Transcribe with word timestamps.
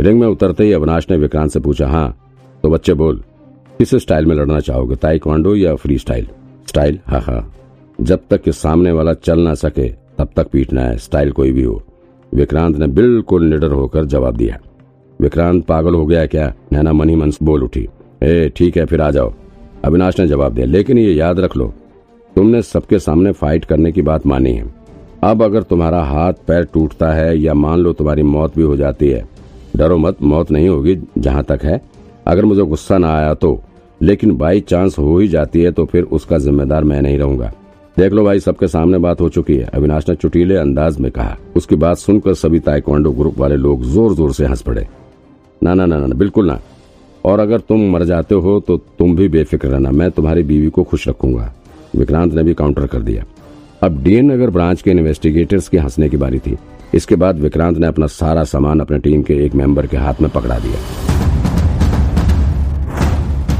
Ring 0.00 0.20
में 0.20 0.26
उतरते 0.26 0.64
ही 0.64 0.72
अविनाश 0.72 1.06
ने 1.10 1.16
विक्रांत 1.16 1.50
से 1.50 1.60
पूछा 1.60 1.86
हाँ 1.88 2.16
तो 2.64 2.68
बच्चे 2.70 2.94
बोल, 2.94 3.16
किस 3.78 3.94
स्टाइल 3.94 4.26
में 4.26 4.34
लड़ना 4.36 4.60
चाहोगे, 4.60 4.96
ताइक्वांडो 4.96 5.54
या 5.56 5.74
फ्री 5.74 5.98
स्टाइल? 5.98 6.26
स्टाइल? 6.68 6.98
हाँ 7.06 7.20
हाँ 7.20 7.52
जब 7.98 8.20
तक 8.30 8.42
कि 8.42 8.52
सामने 8.52 8.92
वाला 8.92 9.12
चल 9.14 9.40
ना 9.40 9.54
सके, 9.54 9.88
तब 10.18 10.28
तक 10.36 10.48
पीटना 10.48 10.82
है, 10.82 10.96
स्टाइल 10.96 11.32
कोई 11.32 11.52
भी 11.52 11.62
हो। 11.62 11.82
विक्रांत 12.32 12.76
ने 12.76 12.86
बिल्कुल 12.88 13.44
निडर 13.44 13.72
होकर 13.72 14.04
जवाब 14.04 14.36
दिया। 14.36 14.58
विक्रांत, 15.20 15.64
पागल 15.66 15.94
हो 15.94 16.06
गया 16.06 16.24
क्या? 16.26 16.52
नैना 16.72 16.92
मनी 16.92 17.16
मन 17.16 17.32
बोल 17.42 17.62
उठी। 17.62 17.86
ए, 18.22 18.48
ठीक 18.56 18.76
है, 18.76 18.84
फिर 18.84 19.00
आ 19.00 19.10
जाओ। 19.10 19.32
अविनाश 19.84 20.20
ने 20.20 20.26
जवाब 20.28 20.54
दिया, 20.54 20.66
लेकिन 20.66 20.98
ये 20.98 21.12
याद 21.12 21.40
रख 21.40 21.56
लो, 21.56 21.72
तुमने 22.36 22.62
सबके 22.62 22.98
सामने 22.98 23.32
फाइट 23.32 23.64
करने 23.64 23.92
की 23.92 24.02
बात 24.02 24.26
मानी 24.26 24.52
है। 24.52 24.72
अब 25.24 25.42
अगर 25.42 25.62
तुम्हारा 25.62 26.02
हाथ, 26.04 26.32
पैर 26.46 26.64
टूटता 26.64 27.12
है 27.12 27.38
या 27.38 27.54
मान 27.54 27.78
लो 27.78 27.92
तुम्हारी 27.92 28.22
मौत 28.22 28.56
भी 28.56 28.62
हो 28.62 28.76
जाती 28.76 29.08
है 29.08 29.28
डरो 29.76 29.96
मत, 29.98 30.22
मौत 30.22 30.50
नहीं 30.50 30.68
होगी 30.68 30.96
जहाँ 31.18 31.44
तक 31.44 31.64
है। 31.64 31.80
अगर 32.26 32.44
मुझे 32.44 32.62
गुस्सा 32.62 32.98
ना 32.98 33.14
आया 33.14 33.34
तो। 33.34 33.60
लेकिन 34.00 34.36
बाई 34.36 34.60
चांस 34.60 34.98
हो 34.98 35.18
ही 35.18 35.28
जाती 35.28 35.62
है 35.62 35.70
तो 35.72 35.84
फिर 35.84 36.04
उसका 36.04 36.38
जिम्मेदार 36.38 36.84
मैं 36.84 37.00
नहीं 37.02 37.18
रहूँगा। 37.18 37.52
देख 37.96 38.12
लो 38.12 38.24
भाई, 38.24 38.40
सबके 38.40 38.68
सामने 38.68 38.98
बात 38.98 39.20
हो 39.20 39.28
चुकी 39.28 39.56
है, 39.56 39.64
अविनाश 39.64 40.08
ने 40.08 40.14
चुटीले 40.14 40.56
अंदाज 40.56 40.98
में 40.98 41.10
कहा। 41.12 41.36
उसकी 41.56 41.76
बात 41.76 41.96
सुनकर 41.96 42.34
सभी 42.34 42.60
ताइक्वांडो 42.60 43.10
ग्रुप 43.12 43.38
वाले 43.38 43.56
लोग 43.56 43.82
ज़ोर 43.84 44.14
ज़ोर 44.14 44.32
से 44.32 44.46
हंस 44.46 44.62
पड़े। 44.62 44.86
ना 45.62 45.74
ना 45.74 45.86
ना 45.86 45.96
ना, 45.96 46.06
बिल्कुल 46.08 46.46
ना। 46.46 46.58
और 47.24 47.40
अगर 47.40 47.60
तुम 47.60 47.80
मर 47.92 48.04
जाते 48.04 48.34
हो 48.34 48.58
तो 48.60 48.76
तुम 48.98 49.14
भी 49.16 49.28
बेफिक्र 49.28 49.68
रहना, 49.68 49.90
मैं 49.90 50.10
तुम्हारी 50.10 50.42
बीवी 50.42 50.68
को 50.68 50.82
खुश 50.82 51.08
रखूँगा। 51.08 51.52
विक्रांत 51.96 52.34
ने 52.34 52.42
भी 52.42 52.54
काउंटर 52.54 52.86
कर 52.86 53.02
दिया। 53.02 53.24
अब 53.82 54.02
डीएन 54.02 54.30
नगर 54.32 54.50
ब्रांच 54.50 54.82
के 54.82 54.90
इन्वेस्टिगेटर्स 54.90 55.68
के 55.68 55.78
हंसने 55.78 56.08
की 56.08 56.16
बारी 56.16 56.38
थी। 56.38 56.56
इसके 56.94 57.16
बाद 57.16 57.38
विक्रांत 57.38 57.78
ने 57.78 57.86
अपना 57.86 58.06
सारा 58.06 58.44
सामान 58.44 58.80
अपने 58.80 58.98
टीम 58.98 59.22
के 59.22 59.34
एक 59.44 59.54
मेंबर 59.54 59.86
के 59.86 59.96
हाथ 59.96 60.14
में 60.20 60.30
पकड़ा 60.30 60.58
दिया। 60.58 60.78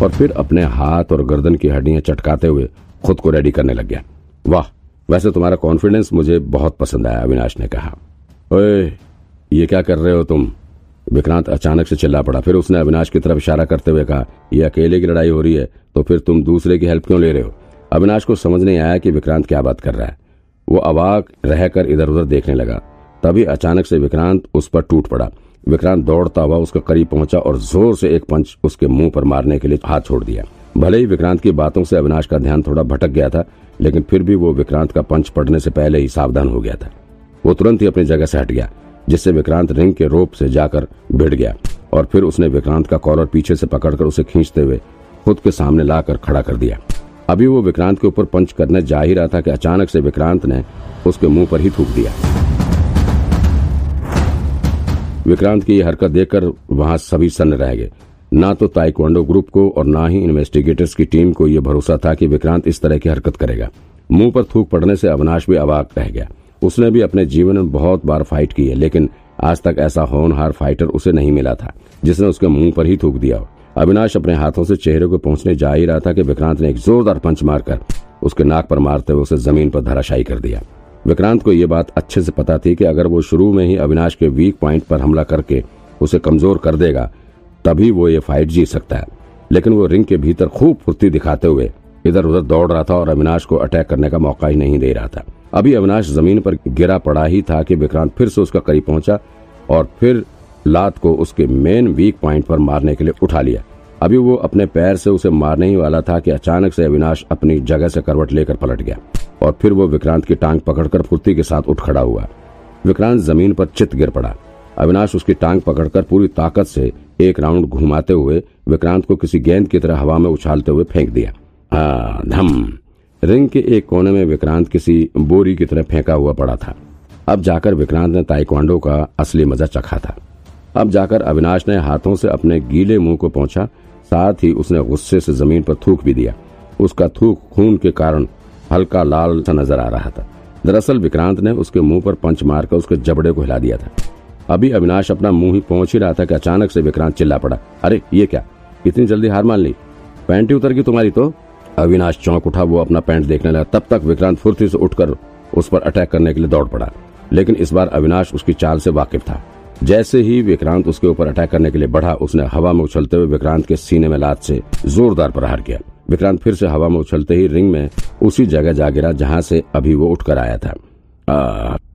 और 0.02 0.10
फिर 0.10 0.32
अपने 0.32 0.62
हाथ 0.62 1.12
और 1.12 1.24
गर्दन 1.24 1.54
की 1.54 1.68
हड्डियाँ 1.68 2.00
चटकाते 2.00 2.46
हुए 2.46 2.68
खुद 3.04 3.20
को 3.20 3.30
रेडी 3.30 3.50
करने 3.50 3.74
लग 3.74 3.86
गया। 3.86 4.02
वाह, 4.46 4.66
वैसे 5.10 5.30
तुम्हारा 5.30 5.56
कॉन्फिडेंस 5.56 6.12
मुझे 6.12 6.38
बहुत 6.38 6.76
पसंद 6.76 7.06
आया, 7.06 7.20
अविनाश 7.20 7.58
ने 7.60 7.68
कहा। 7.68 7.96
ओए, 8.52 8.92
ये 9.52 9.66
क्या 9.66 9.82
कर 9.82 9.98
रहे 9.98 10.14
हो 10.14 10.24
तुम? 10.24 10.52
विक्रांत 11.12 11.48
अचानक 11.48 11.86
से 11.86 11.96
चिल्ला 11.96 12.22
पड़ा। 12.22 12.40
फिर 12.40 12.54
उसने 12.54 12.78
अविनाश 12.78 13.08
की 13.08 13.20
तरफ़ 13.20 13.36
इशारा 13.36 13.64
करते 13.64 13.90
हुए 13.90 14.04
कहा 14.04 14.26
यह 14.52 14.68
अकेले 14.68 15.00
की 15.00 15.06
लड़ाई 15.06 15.28
हो 15.28 15.40
रही 15.40 15.54
है 15.54 15.68
तो 15.94 16.02
फिर 16.02 16.18
तुम 16.18 16.42
दूसरे 16.44 16.78
की 16.78 16.86
हेल्प 16.86 17.06
क्यों 17.06 17.20
ले 17.20 17.32
रहे 17.32 17.42
हो? 17.42 17.54
अविनाश 17.92 18.24
को 18.24 18.34
समझ 18.34 18.62
नहीं 18.62 18.78
आया 18.78 18.98
कि 18.98 19.10
विक्रांत 19.10 19.46
क्या 19.46 19.62
बात 19.62 19.80
कर 19.80 19.94
रहा 19.94 20.06
है। 20.06 20.18
वो 20.68 20.78
अवाक 20.78 21.26
रहकर 21.44 21.86
इधर 21.86 22.08
उधर 22.08 22.24
देखने 22.24 22.54
लगा। 22.54 22.80
तभी 23.22 23.44
अचानक 23.46 23.86
से 23.86 23.98
विक्रांत 23.98 24.42
उस 24.54 24.68
पर 24.68 24.82
टूट 24.82 25.06
पड़ा। 25.06 25.28
विक्रांत 25.66 26.04
दौड़ता 26.04 26.42
हुआ 26.42 26.56
उसके 26.56 26.80
करीब 26.80 27.06
पहुँचा 27.06 27.38
और 27.38 27.58
ज़ोर 27.60 27.96
से 27.96 28.14
एक 28.16 28.24
पंच 28.24 28.56
उसके 28.64 28.86
मुँह 28.86 29.10
पर 29.10 29.24
मारने 29.24 29.58
के 29.58 29.68
लिए 29.68 29.78
हाथ 29.84 30.00
छोड़ 30.00 30.22
दिया। 30.24 30.44
भले 30.78 30.98
ही 30.98 31.06
विक्रांत 31.06 31.40
की 31.40 31.50
बातों 31.52 31.82
से 31.84 31.96
अविनाश 31.96 32.26
का 32.26 32.38
ध्यान 32.38 32.62
थोड़ा 32.62 32.82
भटक 32.84 33.08
गया 33.08 33.28
था, 33.28 33.44
लेकिन 33.80 34.02
फिर 34.02 34.22
भी 34.22 34.34
वो 34.34 34.52
विक्रांत 34.54 34.92
का 34.92 35.02
पंच 35.02 35.28
पड़ने 35.28 35.60
से 35.60 35.70
पहले 35.70 35.98
ही 35.98 36.08
सावधान 36.08 36.48
हो 36.48 36.60
गया 36.60 36.74
था। 36.74 36.90
वो 37.44 37.54
तुरंत 37.54 37.82
ही 37.82 37.86
अपनी 37.86 38.04
जगह 38.04 38.26
से 38.26 38.38
हट 38.38 38.52
गया, 38.52 38.70
जिससे 39.08 39.32
विक्रांत 39.32 39.72
रिंग 39.72 39.94
के 39.94 40.06
रोप 40.06 40.32
से 40.32 40.48
जाकर 40.48 40.86
भिड़ 41.12 41.34
गया 41.34 41.54
और 41.92 42.08
फिर 42.12 42.22
उसने 42.22 42.48
विक्रांत 42.48 42.86
का 42.86 42.96
कॉलर 42.98 43.26
पीछे 43.26 43.56
से 43.56 43.66
पकड़कर 43.66 44.04
उसे 44.04 44.24
खींचते 44.24 44.62
हुए 44.62 44.80
खुद 45.24 45.40
के 45.40 45.50
सामने 45.50 45.84
लाकर 45.84 46.16
खड़ा 46.16 46.42
कर 46.42 46.56
दिया। 46.56 46.78
अभी 47.30 47.46
वो 47.46 47.62
विक्रांत 47.62 48.00
के 48.00 48.06
ऊपर 48.06 48.24
पंच 48.26 48.52
करने 48.52 48.82
जा 48.82 49.00
ही 49.00 49.14
रहा 49.14 49.26
था 49.26 49.40
कि 49.40 49.50
अचानक 49.50 49.88
से 49.88 50.00
विक्रांत 50.00 50.46
ने 50.46 50.64
उसके 51.06 51.28
मुँह 51.28 51.46
पर 51.50 51.60
ही 51.60 51.70
थूक 51.70 51.88
दिया। 51.88 52.12
विक्रांत 55.30 55.64
की 55.64 55.78
यह 55.78 55.86
हरकत 55.86 56.10
देखकर 56.10 56.44
वहाँ 56.70 56.96
सभी 56.98 57.28
सन्न 57.30 57.54
रह 57.54 57.74
गए। 57.74 57.90
ना 58.32 58.52
तो 58.54 58.66
ताइक्वांडो 58.68 59.22
ग्रुप 59.24 59.48
को 59.48 59.68
और 59.70 59.84
ना 59.86 60.06
ही 60.06 60.18
इन्वेस्टिगेटर्स 60.18 60.94
की 60.94 61.04
टीम 61.04 61.32
को 61.32 61.46
यह 61.48 61.60
भरोसा 61.60 61.96
था 61.96 62.14
कि 62.14 62.26
विक्रांत 62.26 62.66
इस 62.68 62.80
तरह 62.82 62.98
की 62.98 63.08
हरकत 63.08 63.36
करेगा। 63.36 63.68
मुँह 64.10 64.30
पर 64.30 64.44
थूक 64.44 64.68
पड़ने 64.70 64.96
से 64.96 65.08
अविनाश 65.08 65.46
भी 65.50 65.56
अवाक 65.56 65.98
रह 65.98 66.08
गया। 66.08 66.28
उसने 66.62 66.90
भी 66.90 67.00
अपने 67.00 67.24
जीवन 67.26 67.56
में 67.56 67.70
बहुत 67.72 68.06
बार 68.06 68.22
फाइट 68.22 68.52
की 68.52 68.66
है, 68.68 68.74
लेकिन 68.74 69.08
आज 69.42 69.62
तक 69.62 69.76
ऐसा 69.78 70.02
होनहार 70.04 70.52
फाइटर 70.52 70.86
उसे 70.86 71.12
नहीं 71.12 71.32
मिला 71.32 71.54
था, 71.54 71.72
जिसने 72.04 72.26
उसके 72.26 72.48
मुँह 72.48 72.72
पर 72.72 72.86
ही 72.86 72.96
थूक 72.96 73.16
दिया 73.16 73.46
अविनाश 73.76 74.16
अपने 74.16 74.34
हाथों 74.34 74.64
से 74.64 74.76
चेहरे 74.78 75.06
को 75.06 75.18
पहुँचने 75.18 75.54
जा 75.54 75.72
ही 75.72 75.84
रहा 75.86 75.98
था 75.98 76.12
कि 76.12 76.22
विक्रांत 76.22 76.60
ने 76.60 76.70
एक 76.70 76.76
जोरदार 76.78 77.18
पंच 77.18 77.42
मारकर 77.42 77.78
उसके 78.22 78.44
नाक 78.44 78.68
पर 78.68 78.78
मारते 78.78 79.12
हुए 79.12 79.22
उसे 79.22 79.36
ज़मीन 79.38 79.70
पर 79.70 79.80
धराशायी 79.80 80.24
कर 80.24 80.38
दिया। 80.38 80.62
विक्रांत 81.06 81.42
को 81.42 81.52
यह 81.52 81.66
बात 81.66 81.90
अच्छे 81.96 82.22
से 82.22 82.32
पता 82.32 82.58
थी 82.58 82.74
कि 82.74 82.84
अगर 82.84 83.06
वो 83.06 83.20
शुरू 83.22 83.52
में 83.52 83.64
ही 83.66 83.76
अविनाश 83.76 84.14
के 84.14 84.28
वीक 84.28 84.56
पॉइंट 84.60 84.82
पर 84.84 85.00
हमला 85.00 85.22
करके 85.24 85.62
उसे 86.00 86.18
कमज़ोर 86.18 86.58
कर 86.58 86.76
देगा, 86.76 87.10
तभी 87.64 87.90
वो 87.90 88.08
ये 88.08 88.18
फाइट 88.18 88.48
जीत 88.48 88.68
सकता 88.68 88.96
है। 88.96 89.06
लेकिन 89.52 89.72
वो 89.72 89.86
रिंग 89.86 90.04
के 90.04 90.16
भीतर 90.16 90.48
खूब 90.48 90.76
फुर्ती 90.76 91.10
दिखाते 91.10 91.48
हुए 91.48 91.70
इधर 92.06 92.24
उधर 92.24 92.40
दौड़ 92.40 92.70
रहा 92.72 92.82
था 92.82 92.94
और 92.94 93.08
अविनाश 93.08 93.44
को 93.44 93.56
अटैक 93.56 93.86
करने 93.88 94.10
का 94.10 94.18
मौका 94.18 94.48
ही 94.48 94.56
नहीं 94.56 94.78
दे 94.78 94.92
रहा 94.92 95.06
था। 95.06 95.24
अभी 95.54 95.74
अविनाश 95.74 96.10
ज़मीन 96.10 96.40
पर 96.40 96.56
गिरा 96.68 96.98
पड़ा 96.98 97.24
ही 97.24 97.42
था 97.42 97.62
कि 97.62 97.74
विक्रांत 97.74 98.12
फिर 98.18 98.28
से 98.28 98.40
उसका 98.40 98.60
करीब 98.60 98.84
पहुँचा 98.84 99.18
और 99.70 99.88
फिर 100.00 100.24
लात 100.66 100.98
को 100.98 101.12
उसके 101.14 101.46
मेन 101.46 101.88
वीक 101.88 102.18
पॉइंट 102.22 102.44
पर 102.44 102.58
मारने 102.58 102.94
के 102.94 103.04
लिए 103.04 103.14
उठा 103.22 103.40
लिया। 103.40 103.62
अभी 104.02 104.16
वो 104.16 104.34
अपने 104.34 104.66
पैर 104.66 104.96
से 104.96 105.10
उसे 105.10 105.30
मारने 105.30 105.66
ही 105.68 105.76
वाला 105.76 106.00
था 106.00 106.18
कि 106.20 106.30
अचानक 106.30 106.72
से 106.72 106.84
अविनाश 106.84 107.24
अपनी 107.30 107.58
जगह 107.60 107.88
से 107.88 108.00
करवट 108.02 108.32
लेकर 108.32 108.56
पलट 108.56 108.82
गया 108.82 108.98
और 109.42 109.56
फिर 109.60 109.72
वो 109.72 109.86
विक्रांत 109.88 110.24
की 110.24 110.34
टांग 110.34 110.60
पकड़कर 110.60 111.02
फुर्ती 111.02 111.34
के 111.34 111.42
साथ 111.42 111.62
उठ 111.62 111.80
खड़ा 111.80 112.00
हुआ। 112.00 112.26
विक्रांत 112.86 113.20
ज़मीन 113.20 113.52
पर 113.52 113.66
चित 113.66 113.94
गिर 113.94 114.10
पड़ा। 114.10 114.34
अविनाश 114.78 115.14
उसकी 115.14 115.34
टांग 115.34 115.60
पकड़कर 115.60 116.02
पूरी 116.02 116.28
ताकत 116.28 116.66
से 116.66 116.92
एक 117.20 117.40
राउंड 117.40 117.66
घुमाते 117.66 118.12
हुए 118.12 118.42
विक्रांत 118.68 119.04
को 119.06 119.16
किसी 119.16 119.38
गेंद 119.38 119.68
की 119.68 119.78
तरह 119.78 119.98
हवा 119.98 120.18
में 120.18 120.30
उछालते 120.30 120.72
हुए 120.72 120.84
फेंक 120.84 121.10
दिया। 121.10 121.32
धम! 122.26 122.78
रिंग 123.22 123.48
के 123.48 123.64
एक 123.68 123.86
कोने 123.86 124.10
में 124.10 124.24
विक्रांत 124.24 124.68
किसी 124.68 125.10
बोरी 125.16 125.54
की 125.56 125.64
तरह 125.64 125.82
फेंका 125.82 126.14
हुआ 126.14 126.32
पड़ा 126.32 126.56
था। 126.56 126.74
अब 127.28 127.42
जाकर 127.42 127.74
विक्रांत 127.74 128.14
ने 128.14 128.22
ताइक्वांडो 128.22 128.78
का 128.78 128.96
असली 129.18 129.44
मज़ा 129.44 129.66
चखा 129.66 129.98
था। 129.98 130.16
अब 130.76 130.90
जाकर 130.90 131.22
अविनाश 131.22 131.64
ने 131.68 131.76
हाथों 131.76 132.14
से 132.14 132.28
अपने 132.28 132.60
गीले 132.60 132.98
मुँह 132.98 133.16
को 133.16 133.28
पहुँचा 133.28 133.68
साथ 134.10 134.34
ही 134.34 134.52
उसने 134.52 134.80
गुस्से 134.80 135.20
से 135.20 135.32
ज़मीन 135.32 135.62
पर 135.62 135.74
थूक 135.74 136.04
भी 136.04 136.14
दिया। 136.14 136.34
उसका 136.80 137.08
थूक 137.08 137.40
खून 137.52 137.76
के 137.76 137.90
कारण 137.90 138.26
हल्का 138.72 139.02
लाल 139.02 139.42
सा 139.42 139.52
नज़र 139.52 139.78
आ 139.78 139.88
रहा 139.88 140.10
था। 140.10 140.26
दरअसल 140.66 140.98
विक्रांत 140.98 141.40
ने 141.40 141.50
उसके 141.50 141.80
मुँह 141.80 142.00
पर 142.00 142.14
पंच 142.14 142.42
मारकर 142.42 142.76
उसके 142.76 142.96
जबड़े 142.96 143.32
को 143.32 143.40
हिला 143.40 143.58
दिया 143.58 143.76
था। 143.76 143.90
अभी 144.54 144.70
अविनाश 144.70 145.10
अपना 145.10 145.30
मुँह 145.30 145.54
ही 145.54 145.60
पहुँच 145.60 145.92
ही 145.92 145.98
रहा 145.98 146.12
था 146.12 146.24
कि 146.24 146.34
अचानक 146.34 146.70
से 146.70 146.80
विक्रांत 146.80 147.14
चिल्ला 147.14 147.38
पड़ा। 147.38 147.58
अरे, 147.82 148.02
ये 148.14 148.26
क्या? 148.26 148.44
इतनी 148.86 149.06
जल्दी 149.06 149.28
हार 149.28 149.44
मान 149.44 149.58
ली? 149.58 149.74
पैंट 150.28 150.52
उतर 150.52 150.72
गई 150.72 150.82
तुम्हारी 150.82 151.10
तो? 151.10 151.32
अविनाश 151.78 152.18
चौंक 152.18 152.46
उठा, 152.46 152.62
वो 152.62 152.78
अपना 152.78 153.00
पैंट 153.00 153.26
देखने 153.26 153.50
लगा। 153.50 153.64
तब 153.64 153.82
तक 153.90 154.00
विक्रांत 154.04 154.38
फुर्ती 154.38 154.68
से 154.68 154.78
उठकर 154.78 155.16
उस 155.56 155.68
पर 155.68 155.80
अटैक 155.80 156.10
करने 156.10 156.34
के 156.34 156.40
लिए 156.40 156.48
दौड़ 156.48 156.68
पड़ा। 156.68 156.90
लेकिन 157.32 157.54
इस 157.54 157.72
बार 157.72 157.88
अविनाश 157.88 158.34
उसकी 158.34 158.52
चाल 158.52 158.78
से 158.78 158.90
वाकिफ 158.90 159.30
था। 159.30 159.42
जैसे 159.82 160.20
ही 160.20 160.40
विक्रांत 160.42 160.88
उसके 160.88 161.06
ऊपर 161.06 161.26
अटैक 161.26 161.50
करने 161.50 161.70
के 161.70 161.78
लिए 161.78 161.88
बढ़ा, 161.88 162.12
उसने 162.14 162.44
हवा 162.44 162.72
में 162.72 162.82
उछलते 162.84 163.16
हुए 163.16 163.26
विक्रांत 163.26 163.66
के 163.66 163.76
सीने 163.76 164.08
में 164.08 164.16
लात 164.18 164.42
से 164.42 164.60
जोरदार 164.86 165.30
प्रहार 165.30 165.60
किया। 165.60 165.78
विक्रांत 166.10 166.40
फिर 166.40 166.54
से 166.54 166.66
हवा 166.66 166.88
में 166.88 166.98
उछलते 166.98 167.34
ही 167.34 167.46
रिंग 167.46 167.70
में 167.70 167.88
उसी 168.22 168.46
जगह 168.46 168.72
जा 168.72 168.90
गिरा 168.90 169.12
जहाँ 169.12 169.40
से 169.40 169.62
अभी 169.74 169.94
वो 169.94 170.08
उठकर 170.08 170.38
आया 170.38 170.58
था। 170.58 170.74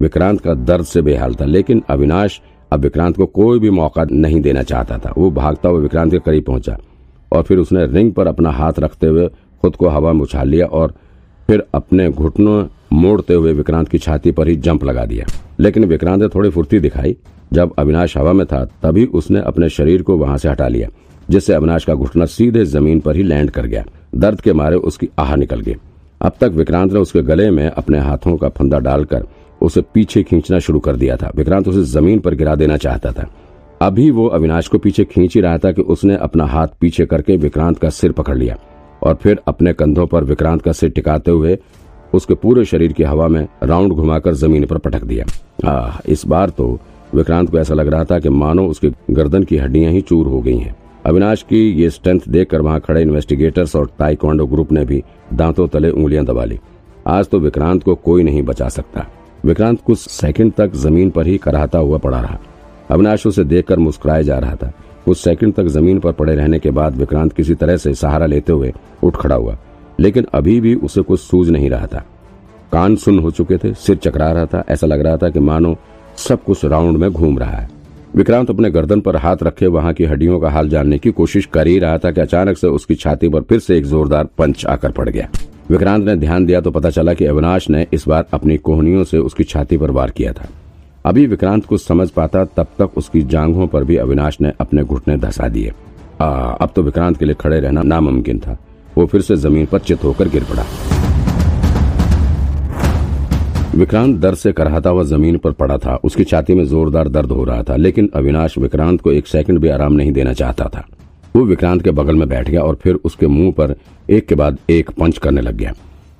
विक्रांत 0.01 0.41
का 0.41 0.53
दर्द 0.53 0.85
से 0.85 1.01
बेहाल 1.01 1.35
था, 1.35 1.45
लेकिन 1.45 1.83
अविनाश 1.89 2.41
अब 2.71 2.79
विक्रांत 2.79 3.17
को 3.17 3.25
कोई 3.25 3.59
भी 3.59 3.69
मौका 3.69 4.05
नहीं 4.11 4.41
देना 4.41 4.63
चाहता 4.63 4.97
था। 4.97 5.13
वो 5.17 5.29
भागता 5.31 5.69
हुआ 5.69 5.79
विक्रांत 5.79 6.11
के 6.11 6.19
करीब 6.19 6.43
पहुँचा 6.43 6.77
और 7.31 7.43
फिर 7.43 7.57
उसने 7.57 7.85
रिंग 7.87 8.13
पर 8.13 8.27
अपना 8.27 8.51
हाथ 8.51 8.79
रखते 8.79 9.07
हुए 9.07 9.27
खुद 9.63 9.75
को 9.75 9.89
हवा 9.89 10.13
में 10.13 10.21
उछाल 10.21 10.47
लिया 10.47 10.65
और 10.67 10.93
फिर 11.47 11.63
अपने 11.73 12.09
घुटनों 12.09 12.63
मोड़ते 12.95 13.33
हुए 13.33 13.53
विक्रांत 13.53 13.89
की 13.89 13.97
छाती 13.97 14.31
पर 14.31 14.47
ही 14.47 14.55
जंप 14.55 14.83
लगा 14.83 15.05
दिया। 15.05 15.25
लेकिन 15.59 15.85
विक्रांत 15.85 16.21
ने 16.21 16.27
थोड़ी 16.27 16.49
फुर्ती 16.49 16.79
दिखाई। 16.79 17.15
जब 17.53 17.73
अविनाश 17.77 18.17
हवा 18.17 18.33
में 18.33 18.45
था, 18.47 18.65
तभी 18.65 19.05
उसने 19.05 19.39
अपने 19.39 19.69
शरीर 19.69 20.01
को 20.01 20.17
वहाँ 20.17 20.37
से 20.37 20.49
हटा 20.49 20.67
लिया, 20.67 20.89
जिससे 21.29 21.53
अविनाश 21.53 21.85
का 21.85 21.93
घुटना 21.93 22.25
सीधे 22.25 22.65
ज़मीन 22.65 22.99
पर 22.99 23.15
ही 23.15 23.23
लैंड 23.23 23.51
कर 23.51 23.65
गया। 23.65 23.85
दर्द 24.15 24.41
के 24.41 24.53
मारे 24.53 24.75
उसकी 24.75 25.09
आह 25.19 25.35
निकल 25.35 25.59
गई। 25.59 25.75
अब 26.21 26.31
तक 26.41 26.49
विक्रांत 26.49 26.93
ने 26.93 26.99
उसके 26.99 27.21
गले 27.21 27.49
में 27.51 27.69
अपने 27.69 27.99
हाथों 27.99 28.37
का 28.37 28.49
फंदा 28.49 28.79
डालकर 28.79 29.27
उसे 29.61 29.81
पीछे 29.93 30.23
खींचना 30.23 30.59
शुरू 30.59 30.79
कर 30.79 30.95
दिया 30.95 31.15
था। 31.15 31.31
विक्रांत 31.35 31.67
उसे 31.67 31.83
ज़मीन 31.83 32.19
पर 32.19 32.35
गिरा 32.35 32.55
देना 32.55 32.77
चाहता 32.77 33.11
था। 33.11 33.29
अभी 33.81 34.09
वो 34.11 34.27
अविनाश 34.27 34.67
को 34.67 34.77
पीछे 34.77 35.03
खींच 35.03 35.35
ही 35.35 35.41
रहा 35.41 35.57
था 35.57 35.71
कि 35.71 35.81
उसने 35.81 36.15
अपना 36.15 36.45
हाथ 36.45 36.67
पीछे 36.81 37.05
करके 37.05 37.37
विक्रांत 37.37 37.77
का 37.77 37.89
सिर 37.89 38.11
पकड़ 38.11 38.37
लिया 38.37 38.57
और 39.03 39.15
फिर 39.15 39.39
अपने 39.47 39.73
कंधों 39.73 40.07
पर 40.07 40.23
विक्रांत 40.23 40.61
का 40.61 40.71
सिर 40.71 40.89
टिकाते 40.89 41.31
हुए 41.31 41.57
उसके 42.15 42.33
पूरे 42.33 42.65
शरीर 42.65 42.93
की 42.93 43.03
हवा 43.03 43.27
में 43.27 43.47
राउंड 43.63 43.93
घुमाकर 43.93 44.33
ज़मीन 44.33 44.65
पर 44.65 44.77
पटक 44.77 45.03
दिया। 45.03 45.25
आ, 45.71 45.97
इस 46.05 46.25
बार 46.25 46.49
तो 46.49 46.79
विक्रांत 47.15 47.49
को 47.49 47.59
ऐसा 47.59 47.73
लग 47.73 47.87
रहा 47.87 48.03
था 48.03 48.19
कि 48.19 48.29
मानो 48.29 48.67
उसके 48.67 48.89
गर्दन 49.11 49.43
की 49.43 49.57
हड्डियाँ 49.57 49.91
ही 49.91 50.01
चूर 50.01 50.27
हो 50.27 50.39
गई 50.41 50.57
हैं। 50.57 50.75
अविनाश 51.05 51.41
की 51.41 51.59
ये 51.71 51.89
स्ट्रेंथ 51.89 52.19
देखकर 52.29 52.61
वहाँ 52.61 52.79
खड़े 52.79 53.01
इन्वेस्टिगेटर्स 53.01 53.75
और 53.75 53.89
ताइक्वांडो 53.99 54.45
ग्रुप 54.45 54.71
ने 54.71 54.85
भी 54.85 55.03
दांतों 55.33 55.67
तले 55.67 55.89
उंगलियाँ 55.89 56.25
दबा 56.25 56.45
ली। 56.45 56.59
आज 57.07 57.27
तो 57.27 57.39
विक्रांत 57.39 57.83
को 57.83 57.95
कोई 57.95 58.23
नहीं 58.23 58.41
बचा 58.43 58.69
सकता। 58.69 59.05
विक्रांत 59.45 59.81
कुछ 59.81 59.99
सेकंड 59.99 60.53
तक 60.53 60.75
ज़मीन 60.75 61.09
पर 61.09 61.27
ही 61.27 61.37
कराहता 61.37 61.79
हुआ 61.79 61.97
पड़ा 61.97 62.21
रहा। 62.21 62.39
अविनाश 62.91 63.27
उसे 63.27 63.43
देखकर 63.43 63.79
मुस्कुराया 63.79 64.21
जा 64.21 64.39
रहा 64.39 64.55
था। 64.55 64.71
कुछ 65.05 65.17
सेकंड 65.17 65.53
तक 65.53 65.67
ज़मीन 65.67 65.99
पर 65.99 66.11
पड़े 66.11 66.35
रहने 66.35 66.59
के 66.59 66.71
बाद 66.71 66.95
विक्रांत 66.95 67.33
किसी 67.33 67.55
तरह 67.55 67.77
से 67.77 67.93
सहारा 67.93 68.25
लेते 68.25 68.51
हुए 68.51 68.73
उठ 69.03 69.15
खड़ा 69.15 69.35
हुआ। 69.35 69.57
लेकिन 69.99 70.25
अभी 70.33 70.59
भी 70.61 70.73
उसे 70.75 71.01
कुछ 71.01 71.19
सूझ 71.19 71.49
नहीं 71.49 71.69
रहा 71.69 71.87
था। 71.87 72.05
कान 72.71 72.95
सुन 72.95 73.19
हो 73.19 73.31
चुके 73.31 73.57
थे, 73.57 73.73
सिर 73.73 73.95
चकरा 73.95 74.31
रहा 74.31 74.45
था, 74.45 74.63
ऐसा 74.69 74.87
लग 74.87 75.01
रहा 75.01 75.17
था 75.17 75.29
कि 75.29 75.39
मानो 75.41 75.75
सब 76.19 76.43
कुछ 76.43 76.65
राउंड 76.65 76.97
में 76.97 77.09
घूम 77.11 77.37
रहा 77.39 77.51
है। 77.51 77.69
विक्रांत 78.15 78.49
अपने 78.49 78.69
गर्दन 78.71 79.01
पर 79.01 79.15
हाथ 79.15 79.43
रखे 79.43 79.67
वहाँ 79.67 79.93
की 79.93 80.05
हड्डियों 80.05 80.39
का 80.39 80.49
हाल 80.49 80.69
जानने 80.69 80.97
की 80.97 81.11
कोशिश 81.11 81.45
कर 81.45 81.67
ही 81.67 81.77
रहा 81.79 81.97
था 81.97 82.11
कि 82.11 82.21
अचानक 82.21 82.57
से 82.57 82.67
उसकी 82.67 82.95
छाती 82.95 83.29
पर 83.29 83.41
फिर 83.41 83.59
से 83.59 83.77
एक 83.77 83.85
जोरदार 83.85 84.27
पंच 84.37 84.65
आकर 84.65 84.91
पड़ 84.91 85.09
गया। 85.09 85.27
विक्रांत 85.69 86.05
ने 86.05 86.15
ध्यान 86.15 86.45
दिया 86.45 86.61
तो 86.61 86.71
पता 86.71 86.89
चला 86.89 87.13
कि 87.13 87.25
अविनाश 87.25 87.69
ने 87.69 87.85
इस 87.93 88.07
बार 88.07 88.25
अपनी 88.33 88.57
कोहनियों 88.57 89.03
से 89.03 89.17
उसकी 89.17 89.43
छाती 89.43 89.77
पर 89.77 89.91
वार 89.91 90.11
किया 90.11 90.33
था। 90.33 90.47
अभी 91.05 91.25
विक्रांत 91.27 91.65
कुछ 91.65 91.83
समझ 91.83 92.09
पाता 92.09 92.43
तब 92.47 92.67
तक 92.79 92.97
उसकी 92.97 93.21
जांघों 93.23 93.67
पर 93.67 93.83
भी 93.83 93.95
अविनाश 93.97 94.37
ने 94.41 94.51
अपने 94.59 94.83
घुटने 94.83 95.17
धसा 95.17 95.47
दिए। 95.47 95.73
अब 96.21 96.69
तो 96.75 96.81
विक्रांत 96.81 97.17
के 97.17 97.25
लिए 97.25 97.35
खड़े 97.35 97.59
रहना 97.59 97.81
नामुमकिन 97.83 98.39
था। 98.39 98.57
वो 98.97 99.05
फिर 99.05 99.21
से 99.21 99.35
ज़मीन 99.37 99.65
पर 99.65 99.79
चित 99.79 100.03
होकर 100.03 100.29
गिर 100.29 100.43
पड़ा। 100.43 100.65
विक्रांत 103.75 104.17
दर्द 104.17 104.37
से 104.37 104.51
कराहता 104.51 104.89
हुआ 104.89 105.03
ज़मीन 105.03 105.37
पर 105.37 105.51
पड़ा 105.51 105.77
था। 105.77 105.95
उसकी 106.03 106.23
छाती 106.23 106.53
में 106.53 106.65
जोरदार 106.65 107.07
दर्द 107.07 107.31
हो 107.31 107.43
रहा 107.43 107.63
था, 107.63 107.75
लेकिन 107.75 108.09
अविनाश 108.15 108.57
विक्रांत 108.57 109.01
को 109.01 109.11
एक 109.11 109.27
सेकंड 109.27 109.59
भी 109.59 109.69
आराम 109.69 109.93
नहीं 109.93 110.11
देना 110.11 110.33
चाहता 110.33 110.65
था। 110.65 110.85
वो 111.35 111.43
विक्रांत 111.45 111.81
के 111.83 111.91
बगल 111.91 112.15
में 112.15 112.27
बैठ 112.29 112.49
गया 112.49 112.61
और 112.61 112.75
फिर 112.75 112.95
उसके 113.05 113.27
मुँह 113.27 113.51
पर 113.51 113.75
एक 114.09 114.27
के 114.27 114.35
बाद 114.35 114.57
एक 114.69 114.89
पंच 114.91 115.17
करने 115.17 115.41
लग 115.41 115.55
गया। 115.55 115.73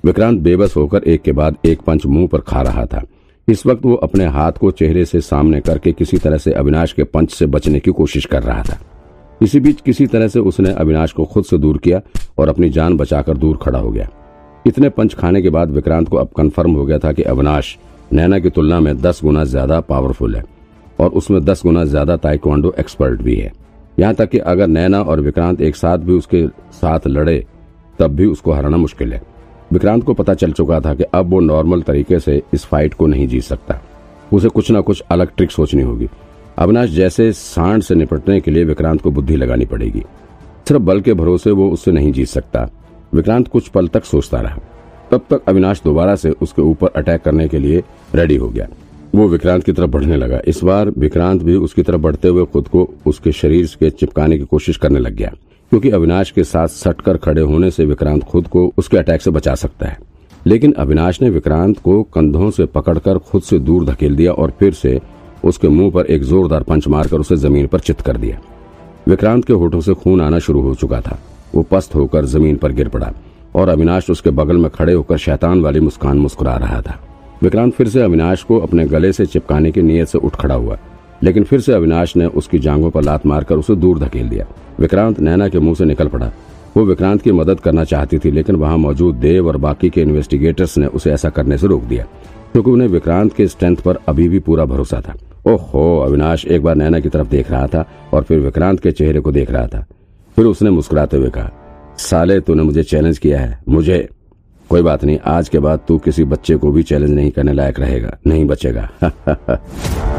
विक्रांत 0.04 0.40
बेबस 0.40 0.76
होकर 0.76 1.02
एक 1.02 1.22
के 1.22 1.32
बाद 1.32 1.56
एक 1.64 1.80
पंच 1.82 2.06
मुँह 2.06 2.26
पर 2.26 2.40
खा 2.40 2.62
रहा 2.62 2.84
था। 2.86 3.02
इस 3.48 3.64
वक्त 3.66 3.84
वो 3.84 3.94
अपने 3.94 4.24
हाथ 4.26 4.52
को 4.52 4.70
चेहरे 4.70 5.04
से 5.04 5.20
सामने 5.20 5.60
करके 5.60 5.92
किसी 5.92 6.18
तरह 6.18 6.38
से 6.38 6.52
अविनाश 6.52 6.92
के 6.92 7.04
पंच 7.04 7.30
से 7.30 7.46
बचने 7.46 7.80
की 7.80 7.90
कोशिश 7.92 8.26
कर 8.26 8.42
रहा 8.42 8.62
था। 8.62 8.78
इसी 9.40 9.60
बीच 9.60 9.80
किसी 9.80 10.06
तरह 10.06 10.28
से 10.28 10.40
उसने 10.40 10.72
अविनाश 10.72 11.12
को 11.12 11.24
खुद 11.24 11.44
से 11.44 11.58
दूर 11.58 11.78
किया 11.78 12.00
और 12.38 12.48
अपनी 12.48 12.70
जान 12.70 12.96
बचाकर 12.96 13.36
दूर 13.36 13.56
खड़ा 13.56 13.78
हो 13.78 13.90
गया। 13.90 14.08
इतने 14.64 14.88
पंच 14.88 15.14
खाने 15.14 15.42
के 15.42 15.50
बाद 15.50 15.70
विक्रांत 15.70 16.08
को 16.08 16.16
अब 16.16 16.28
कन्फर्म 16.36 16.72
हो 16.72 16.84
गया 16.86 16.98
था 16.98 17.12
कि 17.12 17.22
अविनाश, 17.24 17.76
नैना 18.12 18.38
की 18.38 18.50
तुलना 18.50 18.80
में 18.80 18.96
दस 18.96 19.20
गुना 19.22 19.44
ज़्यादा 19.44 19.80
पावरफुल 19.82 20.36
है 20.36 20.44
और 21.00 21.10
उसमें 21.10 21.44
दस 21.44 21.62
गुना 21.62 21.84
ज़्यादा 21.84 22.16
ताइक्वांडो 22.16 22.74
एक्सपर्ट 22.78 23.22
भी 23.22 23.34
है। 23.34 23.52
यहाँ 23.98 24.14
तक 24.14 24.30
कि 24.30 24.38
अगर 24.38 24.66
नैना 24.66 25.02
और 25.02 25.20
विक्रांत 25.20 25.60
एक 25.60 25.76
साथ 25.76 25.98
भी 25.98 26.12
उसके 26.12 26.46
साथ 26.72 27.06
लड़े, 27.06 27.44
तब 27.98 28.14
भी 28.16 28.26
उसको 28.26 28.52
हराना 28.52 28.76
मुश्किल 28.76 29.12
है। 29.12 29.20
विक्रांत 29.72 30.04
को 30.04 30.14
पता 30.14 30.34
चल 30.34 30.52
चुका 30.52 30.80
था 30.80 30.94
कि 30.94 31.04
अब 31.04 31.30
वो 31.30 31.40
नॉर्मल 31.40 31.82
तरीके 31.82 32.18
से 32.18 32.42
इस 32.54 32.64
फाइट 32.64 32.94
को 32.94 33.06
नहीं 33.06 33.28
जीत 33.28 33.42
सकता। 33.42 33.80
उसे 34.32 34.48
कुछ 34.48 34.70
न 34.72 34.80
कुछ 34.80 35.02
अलग 35.10 35.34
ट्रिक 35.36 35.50
सोचनी 35.50 35.82
होगी। 35.82 36.08
अविनाश 36.58 36.90
जैसे 36.90 37.32
सांड 37.32 37.82
से 37.82 37.94
निपटने 37.94 38.40
के 38.40 38.50
लिए 38.50 38.64
विक्रांत 38.64 39.00
को 39.00 39.10
बुद्धि 39.10 39.36
लगानी 39.36 39.64
पड़ेगी। 39.64 40.02
सिर्फ़ 40.68 40.82
बल 40.82 41.00
के 41.00 41.14
भरोसे 41.14 41.50
वो 41.50 41.70
उससे 41.70 41.92
नहीं 41.92 42.12
जीत 42.12 42.28
सकता। 42.28 42.70
विक्रांत 43.14 43.48
कुछ 43.48 43.68
पल 43.68 43.88
तक 43.88 44.04
सोचता 44.04 44.40
रहा। 44.40 44.58
तब 45.10 45.20
तक 45.30 45.42
अविनाश 45.48 45.82
दोबारा 45.84 46.16
से 46.16 46.30
उसके 46.30 46.62
ऊपर 46.62 46.88
अटैक 46.88 47.22
करने 47.22 47.48
के 47.48 47.58
लिए 47.58 47.82
रेडी 48.14 48.36
हो 48.36 48.48
गया। 48.48 48.68
वो 49.14 49.28
विक्रांत 49.28 49.64
की 49.64 49.72
तरफ़ 49.72 49.90
बढ़ने 49.90 50.16
लगा। 50.16 50.40
इस 50.46 50.64
बार 50.64 50.90
विक्रांत 50.90 51.42
भी 51.42 51.54
उसकी 51.54 51.82
तरफ़ 51.82 52.00
बढ़ते 52.00 52.28
हुए 52.28 52.44
खुद 52.44 52.68
को 52.68 52.94
उसके 53.06 53.32
शरीर 53.32 53.66
के 53.80 53.90
चिपकाने 53.90 54.38
की 54.38 54.44
कोशिश 54.44 54.76
करने 54.76 54.98
लग 54.98 55.14
गया। 55.14 55.32
क्योंकि 55.70 55.90
अविनाश 55.90 56.30
के 56.30 56.44
साथ 56.44 56.68
सटकर 56.68 57.16
खड़े 57.16 57.42
होने 57.42 57.70
से 57.70 57.84
विक्रांत 57.84 58.24
खुद 58.24 58.46
को 58.46 58.72
उसके 58.78 58.96
अटैक 58.96 59.22
से 59.22 59.30
बचा 59.30 59.54
सकता 59.54 59.86
है। 59.86 59.98
लेकिन 60.46 60.72
अविनाश 60.72 61.22
ने 61.22 61.30
विक्रांत 61.30 61.78
को 61.78 62.02
कंधों 62.02 62.50
से 62.50 62.66
पकड़कर 62.66 63.18
खुद 63.18 63.42
से 63.42 63.58
दूर 63.58 63.84
धकेल 63.84 64.16
दिया 64.16 64.32
और 64.32 64.50
फिर 64.50 64.72
से 64.72 65.00
उसके 65.44 65.68
मुँह 65.68 65.90
पर 65.90 66.06
एक 66.06 66.24
जोरदार 66.24 66.62
पंच 66.62 66.88
मारकर 66.88 67.18
उसे 67.18 67.36
ज़मीन 67.36 67.66
पर 67.66 67.80
चित 67.80 68.00
कर 68.00 68.16
दिया। 68.16 68.40
विक्रांत 69.08 69.44
के 69.44 69.52
होठों 69.52 69.80
से 69.80 69.94
खून 69.94 70.20
आना 70.20 70.38
शुरू 70.38 70.60
हो 70.60 70.74
चुका 70.74 71.00
था। 71.00 71.18
वो 71.54 71.62
पस्त 71.62 71.94
होकर 71.94 72.24
ज़मीन 72.26 72.56
पर 72.56 72.72
गिर 72.72 72.88
पड़ा 72.88 73.12
और 73.54 73.68
अविनाश 73.68 74.10
उसके 74.10 74.30
बगल 74.32 74.56
में 74.56 74.70
खड़े 74.70 74.92
होकर 74.92 75.16
शैतान 75.18 75.60
वाली 75.60 75.80
मुस्कान 75.80 76.18
मुस्कुरा 76.18 76.56
रहा 76.56 76.80
था। 76.80 76.98
विक्रांत 77.42 77.72
फिर 77.74 77.88
से 77.88 78.02
अविनाश 78.02 78.42
को 78.42 78.58
अपने 78.58 78.84
गले 78.86 79.12
से 79.12 79.26
चिपकाने 79.26 79.70
की 79.72 79.82
नीयत 79.82 80.08
से 80.08 80.18
उठ 80.18 80.36
खड़ा 80.36 80.54
हुआ, 80.54 80.78
लेकिन 81.22 81.44
फिर 81.44 81.60
से 81.60 81.72
अविनाश 81.72 82.16
ने 82.16 82.26
उसकी 82.26 82.58
जांघों 82.58 82.90
पर 82.90 83.02
लात 83.02 83.26
मारकर 83.26 83.56
उसे 83.56 83.74
दूर 83.76 83.98
धकेल 83.98 84.28
दिया। 84.28 84.46
विक्रांत 84.80 85.20
नैना 85.20 85.48
के 85.48 85.58
मुँह 85.58 85.74
से 85.74 85.84
निकल 85.84 86.08
पड़ा। 86.08 86.30
वो 86.76 86.84
विक्रांत 86.84 87.22
की 87.22 87.32
मदद 87.32 87.60
करना 87.60 87.84
चाहती 87.84 88.18
थी, 88.18 88.30
लेकिन 88.30 88.56
वहाँ 88.56 88.76
मौजूद 88.78 89.14
देव 89.14 89.46
और 89.48 89.56
बाकी 89.56 89.90
के 89.90 90.00
इन्वेस्टिगेटर्स 90.00 90.76
ने 90.78 90.86
उसे 90.86 91.12
ऐसा 91.12 91.28
करने 91.30 91.58
से 91.58 91.66
रोक 91.66 91.82
दिया। 91.82 92.04
क्योंकि 92.56 92.70
उन्हें 92.70 92.88
विक्रांत 92.88 93.32
के 93.32 93.46
स्ट्रेंथ 93.46 93.76
पर 93.76 93.98
अभी 94.08 94.28
भी 94.28 94.38
पूरा 94.38 94.64
भरोसा 94.64 95.00
था। 95.00 95.14
ओहो, 95.52 95.98
अविनाश 95.98 96.46
एक 96.46 96.62
बार 96.62 96.74
नैना 96.74 97.00
की 97.00 97.08
तरफ़ 97.08 97.28
देख 97.28 97.50
रहा 97.50 97.66
था 97.66 97.90
और 98.12 98.22
फिर 98.22 98.38
विक्रांत 98.38 98.80
के 98.80 98.92
चेहरे 98.92 99.20
को 99.20 99.32
देख 99.32 99.50
रहा 99.50 99.66
था। 99.66 99.86
फिर 100.36 100.44
उसने 100.44 100.70
मुस्कुराते 100.70 101.16
हुए 101.16 101.30
कहा, 101.30 101.50
साले, 101.98 102.40
तूने 102.40 102.62
मुझे 102.62 102.82
चैलेंज 102.82 103.18
किया 103.18 103.40
है। 103.40 103.58
मुझे 103.68 104.08
कोई 104.68 104.82
बात 104.82 105.04
नहीं, 105.04 105.18
आज 105.24 105.48
के 105.48 105.58
बाद 105.58 105.80
तू 105.88 105.98
किसी 105.98 106.24
बच्चे 106.24 106.56
को 106.56 106.72
भी 106.72 106.82
चैलेंज 106.82 107.10
नहीं 107.10 107.30
करने 107.30 107.52
लायक 107.52 107.80
रहेगा, 107.80 108.18
नहीं 108.26 108.44
बचेगा। 108.44 108.90